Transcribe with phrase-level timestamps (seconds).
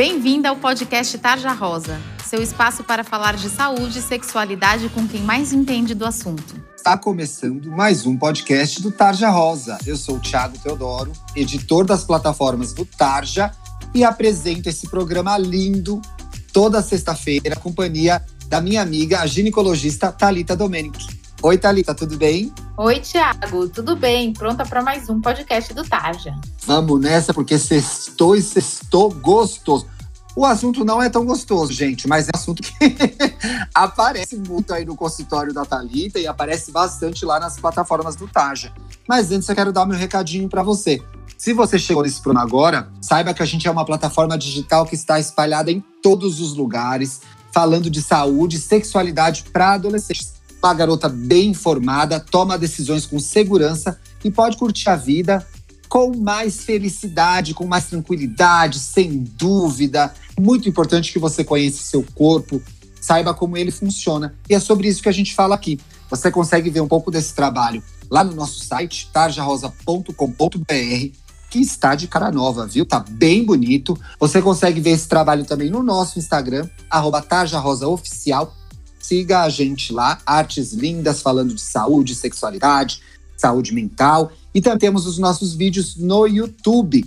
[0.00, 5.20] Bem-vinda ao podcast Tarja Rosa, seu espaço para falar de saúde e sexualidade com quem
[5.20, 6.54] mais entende do assunto.
[6.74, 9.76] Está começando mais um podcast do Tarja Rosa.
[9.84, 13.52] Eu sou o Thiago Teodoro, editor das plataformas do Tarja
[13.94, 16.00] e apresento esse programa lindo
[16.50, 21.20] toda sexta-feira, companhia da minha amiga, a ginecologista Talita Domenic.
[21.42, 22.52] Oi, Thalita, tudo bem?
[22.76, 24.30] Oi, Tiago, tudo bem?
[24.30, 26.34] Pronta para mais um podcast do Tarja.
[26.66, 27.58] Vamos nessa, porque
[28.20, 29.86] sextou e sextou gostoso.
[30.36, 32.72] O assunto não é tão gostoso, gente, mas é assunto que
[33.74, 38.72] aparece muito aí no consultório da Thalita e aparece bastante lá nas plataformas do Tarja.
[39.08, 41.02] Mas antes eu quero dar meu recadinho para você.
[41.36, 44.94] Se você chegou nesse programa agora, saiba que a gente é uma plataforma digital que
[44.94, 51.08] está espalhada em todos os lugares, falando de saúde e sexualidade para adolescentes uma garota
[51.08, 55.46] bem informada, toma decisões com segurança e pode curtir a vida
[55.90, 60.14] com mais felicidade, com mais tranquilidade, sem dúvida.
[60.38, 62.62] Muito importante que você conheça seu corpo,
[63.00, 64.34] saiba como ele funciona.
[64.48, 65.80] E é sobre isso que a gente fala aqui.
[66.08, 70.14] Você consegue ver um pouco desse trabalho lá no nosso site, tarjarosa.com.br,
[71.50, 72.86] que está de cara nova, viu?
[72.86, 73.98] Tá bem bonito.
[74.20, 76.68] Você consegue ver esse trabalho também no nosso Instagram,
[77.28, 78.56] tarjarosaoficial
[79.00, 83.02] Siga a gente lá, artes lindas falando de saúde, sexualidade,
[83.36, 84.30] saúde mental.
[84.54, 87.04] E também temos os nossos vídeos no YouTube.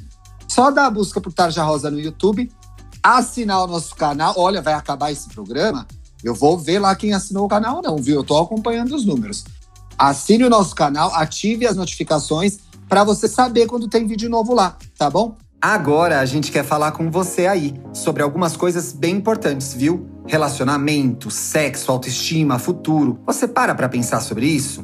[0.48, 2.52] Só dá a busca por Tarja Rosa no YouTube,
[3.02, 4.34] assinar o nosso canal.
[4.38, 5.88] Olha, vai acabar esse programa.
[6.24, 8.16] Eu vou ver lá quem assinou o canal, não, viu?
[8.16, 9.44] Eu tô acompanhando os números.
[9.98, 14.78] Assine o nosso canal, ative as notificações para você saber quando tem vídeo novo lá,
[14.98, 15.36] tá bom?
[15.62, 20.10] Agora a gente quer falar com você aí sobre algumas coisas bem importantes, viu?
[20.28, 23.20] Relacionamento, sexo, autoestima, futuro.
[23.26, 24.84] Você para pra pensar sobre isso?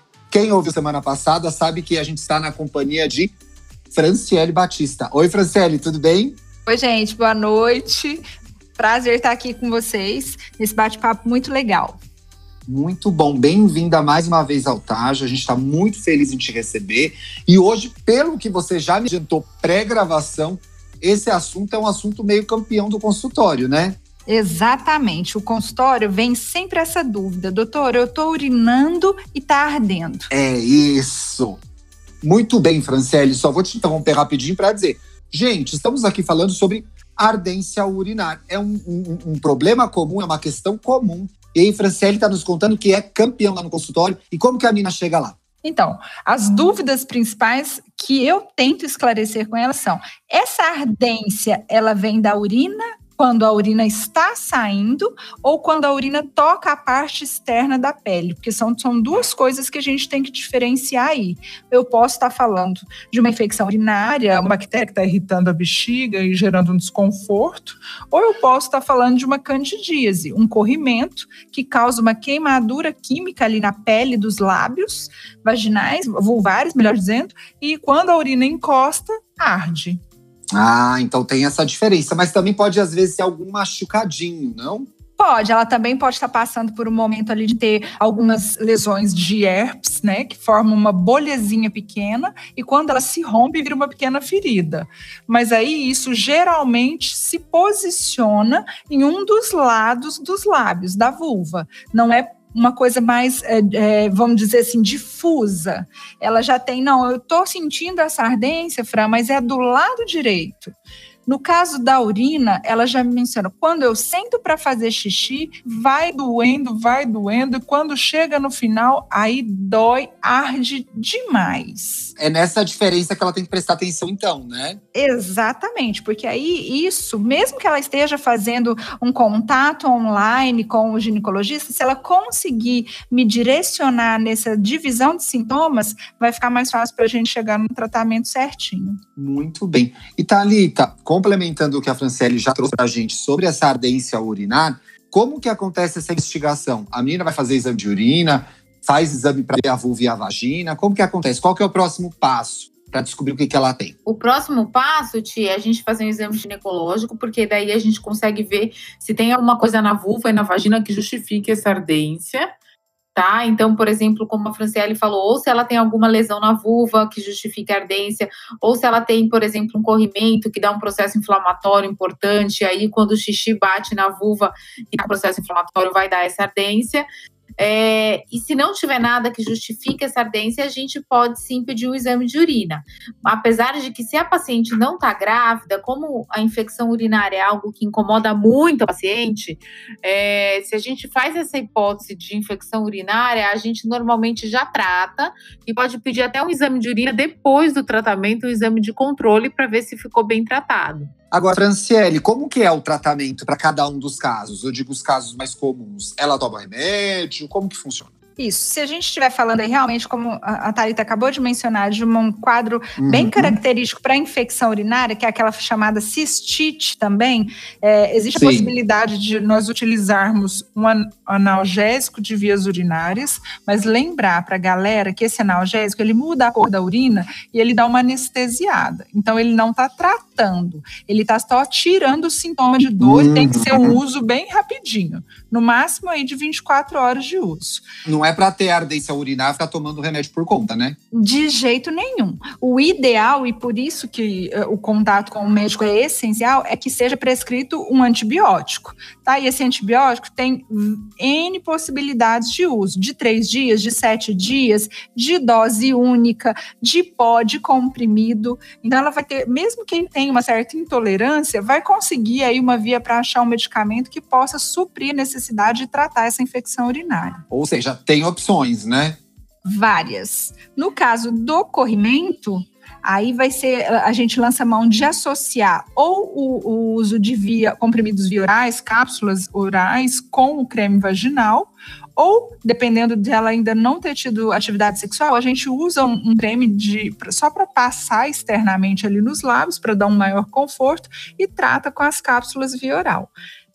[0.31, 3.29] quem ouviu semana passada sabe que a gente está na companhia de
[3.93, 5.09] Franciele Batista.
[5.11, 6.33] Oi, Franciele, tudo bem?
[6.65, 8.21] Oi, gente, boa noite.
[8.77, 11.99] Prazer estar aqui com vocês nesse bate-papo muito legal.
[12.65, 15.25] Muito bom, bem-vinda mais uma vez ao Tajo.
[15.25, 17.13] A gente está muito feliz em te receber.
[17.45, 20.57] E hoje, pelo que você já me adiantou pré-gravação,
[21.01, 23.97] esse assunto é um assunto meio campeão do consultório, né?
[24.27, 25.37] Exatamente.
[25.37, 27.51] O consultório vem sempre essa dúvida.
[27.51, 30.25] Doutor, eu estou urinando e está ardendo.
[30.29, 31.57] É isso.
[32.23, 33.33] Muito bem, Franciele.
[33.33, 34.99] Só vou te interromper rapidinho para dizer.
[35.31, 38.41] Gente, estamos aqui falando sobre ardência urinar.
[38.47, 41.27] É um, um, um problema comum, é uma questão comum.
[41.55, 44.17] E aí, Franciele está nos contando que é campeão lá no consultório.
[44.31, 45.35] E como que a mina chega lá?
[45.63, 49.99] Então, as dúvidas principais que eu tento esclarecer com ela são:
[50.29, 56.23] essa ardência, ela vem da urina quando a urina está saindo ou quando a urina
[56.23, 60.23] toca a parte externa da pele, porque são, são duas coisas que a gente tem
[60.23, 61.37] que diferenciar aí.
[61.69, 62.81] Eu posso estar falando
[63.13, 67.77] de uma infecção urinária, uma bactéria que está irritando a bexiga e gerando um desconforto,
[68.09, 73.45] ou eu posso estar falando de uma candidíase, um corrimento que causa uma queimadura química
[73.45, 75.11] ali na pele dos lábios
[75.45, 79.99] vaginais, vulvares, melhor dizendo, e quando a urina encosta, arde.
[80.53, 82.15] Ah, então tem essa diferença.
[82.15, 84.87] Mas também pode, às vezes, ser algum machucadinho, não?
[85.23, 89.45] Pode, ela também pode estar passando por um momento ali de ter algumas lesões de
[89.45, 94.19] herpes, né, que formam uma bolhazinha pequena e quando ela se rompe vira uma pequena
[94.19, 94.87] ferida.
[95.27, 101.67] Mas aí isso geralmente se posiciona em um dos lados dos lábios da vulva.
[101.93, 105.87] Não é uma coisa mais, é, é, vamos dizer assim, difusa.
[106.19, 110.73] Ela já tem, não, eu estou sentindo essa ardência, Fran, mas é do lado direito.
[111.31, 116.77] No caso da urina, ela já menciona, quando eu sento para fazer xixi, vai doendo,
[116.77, 122.13] vai doendo, e quando chega no final, aí dói, arde demais.
[122.19, 124.77] É nessa diferença que ela tem que prestar atenção, então, né?
[124.93, 131.71] Exatamente, porque aí isso, mesmo que ela esteja fazendo um contato online com o ginecologista,
[131.71, 137.07] se ela conseguir me direcionar nessa divisão de sintomas, vai ficar mais fácil para a
[137.07, 138.97] gente chegar no tratamento certinho.
[139.15, 139.93] Muito bem.
[140.17, 144.19] E Thalita, complementando o que a Franciele já trouxe para a gente sobre essa ardência
[144.19, 146.87] urinar, como que acontece essa investigação?
[146.91, 148.47] A menina vai fazer exame de urina,
[148.81, 151.39] faz exame para ver a vulva e a vagina, como que acontece?
[151.39, 152.71] Qual que é o próximo passo?
[152.89, 153.95] para descobrir o que, que ela tem.
[154.03, 158.01] O próximo passo, Tia, é a gente fazer um exame ginecológico, porque daí a gente
[158.01, 162.51] consegue ver se tem alguma coisa na vulva e na vagina que justifique essa ardência.
[163.13, 163.45] Tá?
[163.45, 167.09] Então, por exemplo, como a Franciele falou, ou se ela tem alguma lesão na vulva
[167.09, 168.29] que justifique a ardência,
[168.61, 172.87] ou se ela tem, por exemplo, um corrimento que dá um processo inflamatório importante, aí
[172.89, 174.53] quando o xixi bate na vulva
[174.89, 177.05] e o processo inflamatório vai dar essa ardência.
[177.59, 181.87] É, e se não tiver nada que justifique essa ardência, a gente pode sim pedir
[181.87, 182.83] um exame de urina.
[183.23, 187.71] Apesar de que, se a paciente não está grávida, como a infecção urinária é algo
[187.71, 189.57] que incomoda muito a paciente,
[190.03, 195.33] é, se a gente faz essa hipótese de infecção urinária, a gente normalmente já trata
[195.65, 199.49] e pode pedir até um exame de urina depois do tratamento, um exame de controle
[199.49, 201.07] para ver se ficou bem tratado.
[201.31, 204.65] Agora, Franciele, como que é o tratamento para cada um dos casos?
[204.65, 206.13] Eu digo os casos mais comuns.
[206.17, 207.47] Ela toma remédio?
[207.47, 208.11] Como que funciona?
[208.37, 208.73] Isso.
[208.73, 212.31] Se a gente estiver falando aí realmente, como a Thalita acabou de mencionar, de um
[212.31, 213.09] quadro uhum.
[213.09, 217.47] bem característico para infecção urinária, que é aquela chamada cistite também,
[217.81, 218.45] é, existe Sim.
[218.45, 220.83] a possibilidade de nós utilizarmos um
[221.25, 226.51] analgésico de vias urinárias, mas lembrar para a galera que esse analgésico ele muda a
[226.51, 229.05] cor da urina e ele dá uma anestesiada.
[229.13, 230.30] Então ele não está tratando,
[231.07, 233.31] ele está só tirando o sintoma de dor uhum.
[233.31, 233.97] e tem que ser um uhum.
[233.97, 237.81] uso bem rapidinho, no máximo aí de 24 horas de uso.
[238.05, 240.97] Não é para ter ardência urinar ficar tomando remédio por conta, né?
[241.11, 242.37] De jeito nenhum.
[242.59, 246.75] O ideal, e por isso que uh, o contato com o médico é essencial, é
[246.75, 249.39] que seja prescrito um antibiótico, tá?
[249.39, 250.65] E esse antibiótico tem
[251.19, 257.43] N possibilidades de uso, de três dias, de sete dias, de dose única, de pó,
[257.43, 258.57] de comprimido.
[258.83, 262.99] Então, ela vai ter, mesmo quem tem uma certa intolerância, vai conseguir aí uma via
[262.99, 267.45] para achar um medicamento que possa suprir a necessidade de tratar essa infecção urinária.
[267.49, 269.17] Ou seja, tem opções, né?
[269.63, 270.53] Várias.
[270.75, 272.59] No caso do corrimento,
[273.03, 277.75] aí vai ser a gente lança mão de associar ou o, o, uso de via
[277.75, 281.71] comprimidos via orais, cápsulas orais com o creme vaginal,
[282.15, 286.67] ou dependendo dela ainda não ter tido atividade sexual, a gente usa um, um creme
[286.67, 291.91] de só para passar externamente ali nos lábios para dar um maior conforto e trata
[291.91, 293.31] com as cápsulas via oral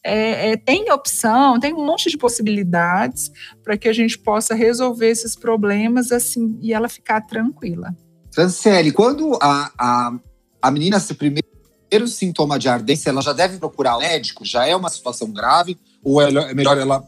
[0.07, 3.33] é, é, tem opção, tem um monte de possibilidades
[3.65, 7.93] para que a gente possa resolver esses problemas assim e ela ficar tranquila.
[8.33, 10.13] Franciele, quando a, a,
[10.63, 11.45] a menina se primeiro
[12.07, 14.45] sintoma de ardência, ela já deve procurar o médico?
[14.45, 15.77] Já é uma situação grave?
[16.05, 17.03] Ou é melhor ela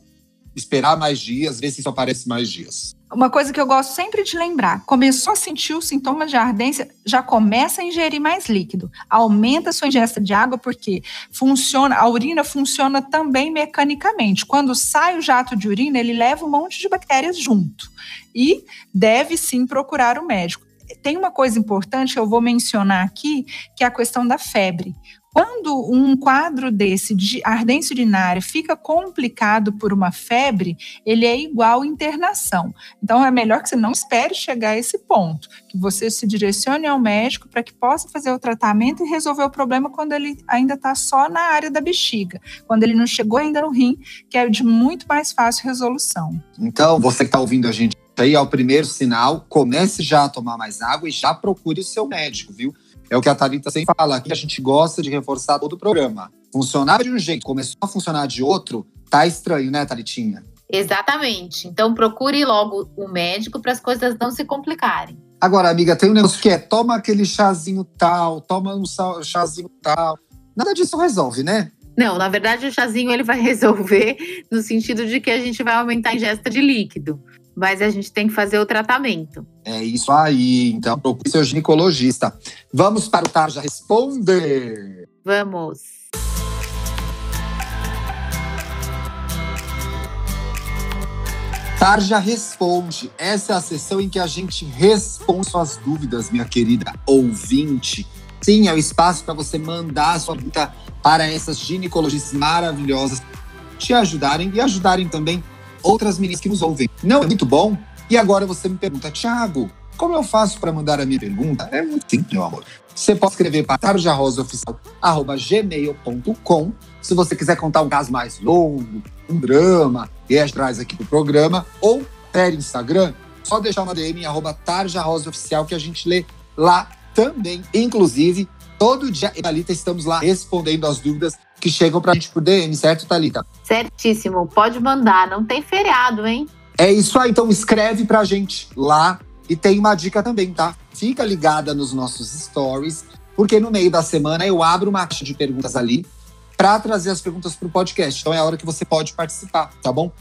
[0.54, 2.96] esperar mais dias, ver se isso aparece mais dias?
[3.10, 6.88] Uma coisa que eu gosto sempre de lembrar: começou a sentir os sintomas de ardência,
[7.06, 8.90] já começa a ingerir mais líquido.
[9.08, 11.02] Aumenta a sua ingesta de água, porque
[11.32, 14.44] funciona, a urina funciona também mecanicamente.
[14.44, 17.90] Quando sai o jato de urina, ele leva um monte de bactérias junto.
[18.34, 20.66] E deve sim procurar o médico.
[21.02, 23.46] Tem uma coisa importante que eu vou mencionar aqui,
[23.76, 24.94] que é a questão da febre.
[25.32, 31.84] Quando um quadro desse de ardência urinária fica complicado por uma febre, ele é igual
[31.84, 32.74] internação.
[33.02, 36.86] Então é melhor que você não espere chegar a esse ponto, que você se direcione
[36.86, 40.74] ao médico para que possa fazer o tratamento e resolver o problema quando ele ainda
[40.74, 43.98] está só na área da bexiga, quando ele não chegou ainda no rim,
[44.30, 46.42] que é de muito mais fácil resolução.
[46.58, 50.28] Então, você que está ouvindo a gente aí, é o primeiro sinal, comece já a
[50.28, 52.74] tomar mais água e já procure o seu médico, viu?
[53.10, 55.78] É o que a Thalita sempre fala, aqui a gente gosta de reforçar todo o
[55.78, 56.30] programa.
[56.52, 60.42] Funcionava de um jeito, começou a funcionar de outro, tá estranho, né, Thalitinha?
[60.70, 61.66] Exatamente.
[61.66, 65.18] Então procure logo o médico para as coisas não se complicarem.
[65.40, 68.84] Agora, amiga, tem um negócio que é toma aquele chazinho tal, toma um
[69.22, 70.18] chazinho tal.
[70.54, 71.70] Nada disso resolve, né?
[71.96, 74.16] Não, na verdade o chazinho ele vai resolver
[74.52, 77.22] no sentido de que a gente vai aumentar a ingesta de líquido
[77.58, 79.44] mas a gente tem que fazer o tratamento.
[79.64, 80.70] É isso aí.
[80.70, 82.32] Então, procure seu ginecologista.
[82.72, 85.08] Vamos para o Tarja Responder.
[85.24, 85.80] Vamos.
[91.80, 93.10] Tarja Responde.
[93.18, 98.06] Essa é a sessão em que a gente responde suas dúvidas, minha querida ouvinte.
[98.40, 100.72] Sim, é o espaço para você mandar a sua pergunta
[101.02, 103.20] para essas ginecologistas maravilhosas
[103.76, 105.42] te ajudarem e ajudarem também
[105.82, 106.88] outras meninas que nos ouvem.
[107.02, 107.76] Não é muito bom?
[108.10, 111.68] E agora você me pergunta, Thiago, como eu faço para mandar a minha pergunta?
[111.72, 112.62] É muito simples, meu amor.
[112.94, 120.10] Você pode escrever para tarjarosaoficial.gmail.com se você quiser contar um caso mais longo, um drama,
[120.28, 124.52] e a gente traz aqui pro programa, ou per Instagram, só deixar uma DM arroba
[124.52, 126.24] tarjarosaoficial que a gente lê
[126.56, 127.62] lá também.
[127.72, 132.74] Inclusive, todo dia, Thalita, estamos lá respondendo as dúvidas que chegam pra gente por DM,
[132.74, 133.44] certo, Thalita?
[133.62, 136.46] Certíssimo, pode mandar, não tem feriado, hein?
[136.76, 139.20] É isso aí, então escreve pra gente lá.
[139.48, 140.76] E tem uma dica também, tá?
[140.92, 145.34] Fica ligada nos nossos stories, porque no meio da semana eu abro uma caixa de
[145.34, 146.04] perguntas ali
[146.56, 148.20] para trazer as perguntas para o podcast.
[148.20, 150.12] Então é a hora que você pode participar, tá bom?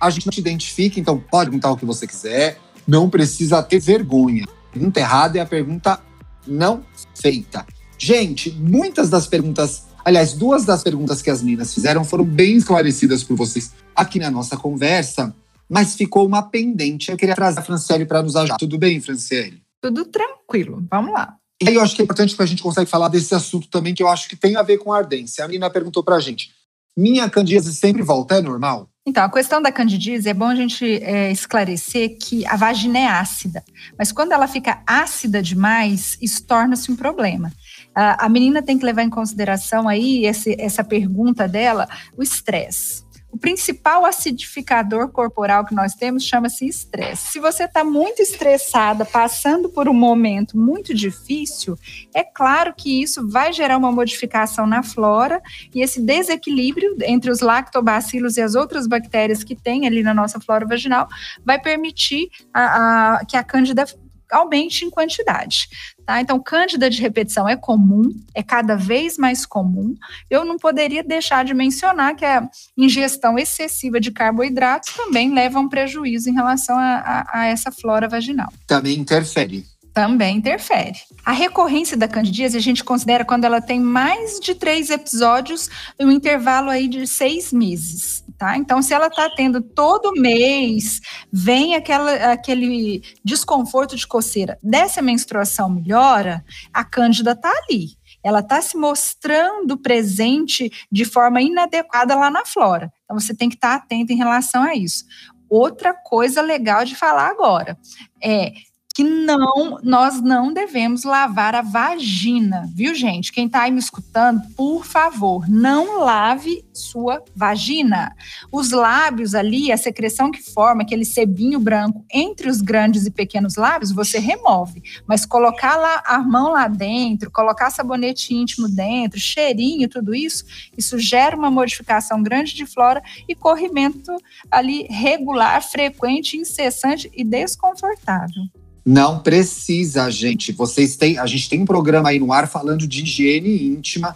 [0.00, 2.58] A gente não te identifica, então pode perguntar o que você quiser.
[2.86, 4.44] Não precisa ter vergonha.
[4.70, 6.00] Pergunta errada é a pergunta
[6.46, 6.82] não
[7.14, 7.64] feita.
[7.96, 13.22] Gente, muitas das perguntas, aliás, duas das perguntas que as meninas fizeram foram bem esclarecidas
[13.22, 15.34] por vocês aqui na nossa conversa
[15.68, 17.10] mas ficou uma pendente.
[17.10, 18.56] Eu queria trazer a Franciele para nos ajudar.
[18.56, 19.62] Tudo bem, Franciele?
[19.80, 20.86] Tudo tranquilo.
[20.90, 21.36] Vamos lá.
[21.62, 23.94] E aí eu acho que é importante que a gente consegue falar desse assunto também,
[23.94, 25.44] que eu acho que tem a ver com a ardência.
[25.44, 26.50] A menina perguntou para a gente,
[26.96, 28.88] minha candidíase sempre volta, é normal?
[29.06, 33.06] Então, a questão da candidíase é bom a gente é, esclarecer que a vagina é
[33.06, 33.62] ácida,
[33.98, 37.52] mas quando ela fica ácida demais, isso torna-se um problema.
[37.94, 43.04] A, menina tem que levar em consideração aí esse, essa pergunta dela, o estresse.
[43.34, 47.32] O principal acidificador corporal que nós temos chama-se estresse.
[47.32, 51.76] Se você está muito estressada, passando por um momento muito difícil,
[52.14, 55.42] é claro que isso vai gerar uma modificação na flora
[55.74, 60.38] e esse desequilíbrio entre os lactobacilos e as outras bactérias que tem ali na nossa
[60.38, 61.08] flora vaginal
[61.44, 63.84] vai permitir a, a, que a cândida
[64.30, 65.68] aumente em quantidade.
[66.04, 66.20] Tá?
[66.20, 69.94] Então, cândida de repetição é comum, é cada vez mais comum.
[70.28, 75.62] Eu não poderia deixar de mencionar que a ingestão excessiva de carboidratos também leva a
[75.62, 78.52] um prejuízo em relação a, a, a essa flora vaginal.
[78.66, 79.64] Também interfere
[79.94, 80.98] também interfere.
[81.24, 86.04] A recorrência da candidíase a gente considera quando ela tem mais de três episódios em
[86.04, 88.56] um intervalo aí de seis meses, tá?
[88.56, 91.00] Então, se ela está tendo todo mês,
[91.32, 97.96] vem aquela, aquele desconforto de coceira, dessa menstruação melhora, a cândida está ali.
[98.22, 102.92] Ela está se mostrando presente de forma inadequada lá na flora.
[103.04, 105.04] Então, você tem que estar tá atento em relação a isso.
[105.48, 107.78] Outra coisa legal de falar agora
[108.22, 108.52] é
[108.94, 113.32] que não, nós não devemos lavar a vagina, viu, gente?
[113.32, 118.14] Quem está aí me escutando, por favor, não lave sua vagina.
[118.52, 123.56] Os lábios ali, a secreção que forma aquele sebinho branco entre os grandes e pequenos
[123.56, 124.80] lábios, você remove.
[125.08, 130.44] Mas colocar lá a mão lá dentro, colocar sabonete íntimo dentro, cheirinho, tudo isso,
[130.78, 134.12] isso gera uma modificação grande de flora e corrimento
[134.48, 138.44] ali regular, frequente, incessante e desconfortável.
[138.84, 140.52] Não precisa, gente.
[140.52, 144.14] Vocês têm, a gente tem um programa aí no ar falando de higiene íntima.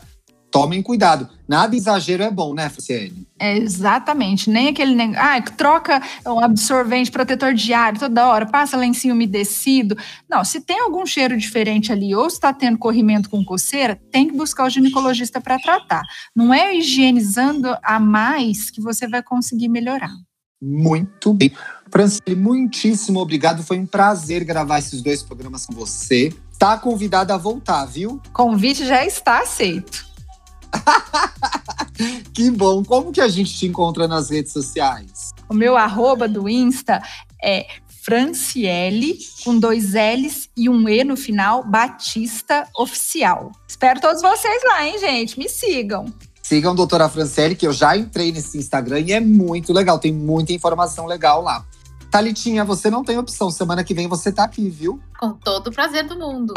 [0.51, 1.29] Tomem cuidado.
[1.47, 3.27] Nada exagero é bom, né, Franciele?
[3.39, 4.49] É, exatamente.
[4.49, 5.23] Nem aquele negócio.
[5.23, 9.97] Ah, troca um absorvente, protetor diário toda hora, passa lencinho umedecido.
[10.29, 14.37] Não, se tem algum cheiro diferente ali ou está tendo corrimento com coceira, tem que
[14.37, 16.03] buscar o ginecologista para tratar.
[16.35, 20.13] Não é higienizando a mais que você vai conseguir melhorar.
[20.61, 21.53] Muito bem.
[21.91, 23.63] Francine, muitíssimo obrigado.
[23.63, 26.33] Foi um prazer gravar esses dois programas com você.
[26.59, 28.21] Tá convidada a voltar, viu?
[28.33, 30.07] Convite já está aceito.
[32.35, 32.85] que bom.
[32.85, 35.33] Como que a gente te encontra nas redes sociais?
[35.49, 37.01] O meu arroba do Insta
[37.43, 43.53] é Franciele, com dois L's e um E no final, Batista Oficial.
[43.69, 45.39] Espero todos vocês lá, hein, gente?
[45.39, 46.07] Me sigam.
[46.49, 50.51] Sigam doutora Franciele, que eu já entrei nesse Instagram e é muito legal, tem muita
[50.51, 51.63] informação legal lá.
[52.11, 53.51] Talitinha, você não tem opção.
[53.51, 54.99] Semana que vem você tá aqui, viu?
[55.21, 56.55] Com todo o prazer do mundo.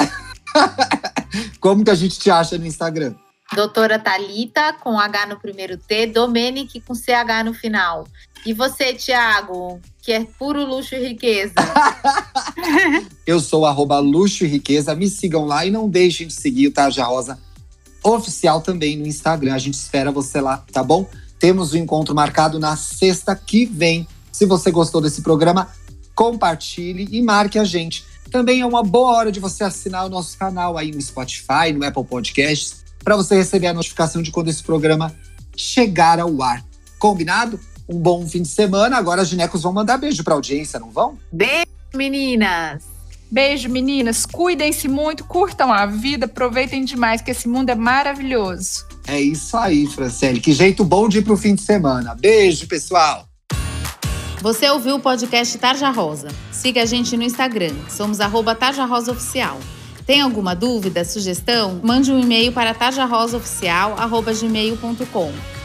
[1.60, 3.16] Como que a gente te acha no Instagram?
[3.54, 8.08] Doutora Talita com H no primeiro T, Domenic com CH no final.
[8.46, 11.56] E você, Thiago, que é puro luxo e riqueza.
[13.28, 14.96] Eu sou arroba luxo e riqueza.
[14.96, 17.38] Me sigam lá e não deixem de seguir o Tarja Rosa
[18.04, 19.54] oficial também no Instagram.
[19.54, 21.10] A gente espera você lá, tá bom?
[21.40, 24.08] Temos o um encontro marcado na sexta que vem.
[24.32, 25.70] Se você gostou desse programa,
[26.16, 28.04] compartilhe e marque a gente.
[28.30, 31.86] Também é uma boa hora de você assinar o nosso canal aí no Spotify, no
[31.86, 35.14] Apple Podcasts, para você receber a notificação de quando esse programa
[35.56, 36.64] chegar ao ar.
[36.98, 37.60] Combinado?
[37.90, 38.96] Um bom fim de semana.
[38.98, 41.18] Agora as ginecos vão mandar beijo para audiência, não vão?
[41.32, 42.91] Beijo, meninas!
[43.32, 44.26] Beijo, meninas.
[44.26, 48.86] Cuidem-se muito, curtam a vida, aproveitem demais, que esse mundo é maravilhoso.
[49.08, 50.42] É isso aí, Franciele.
[50.42, 52.14] Que jeito bom de ir pro fim de semana.
[52.14, 53.26] Beijo, pessoal.
[54.42, 56.28] Você ouviu o podcast Tarja Rosa?
[56.52, 57.74] Siga a gente no Instagram.
[57.90, 59.58] Somos arroba Tarja Rosa Oficial.
[60.06, 61.80] Tem alguma dúvida, sugestão?
[61.84, 65.61] Mande um e-mail para tarjarosaoficial.gmail.com.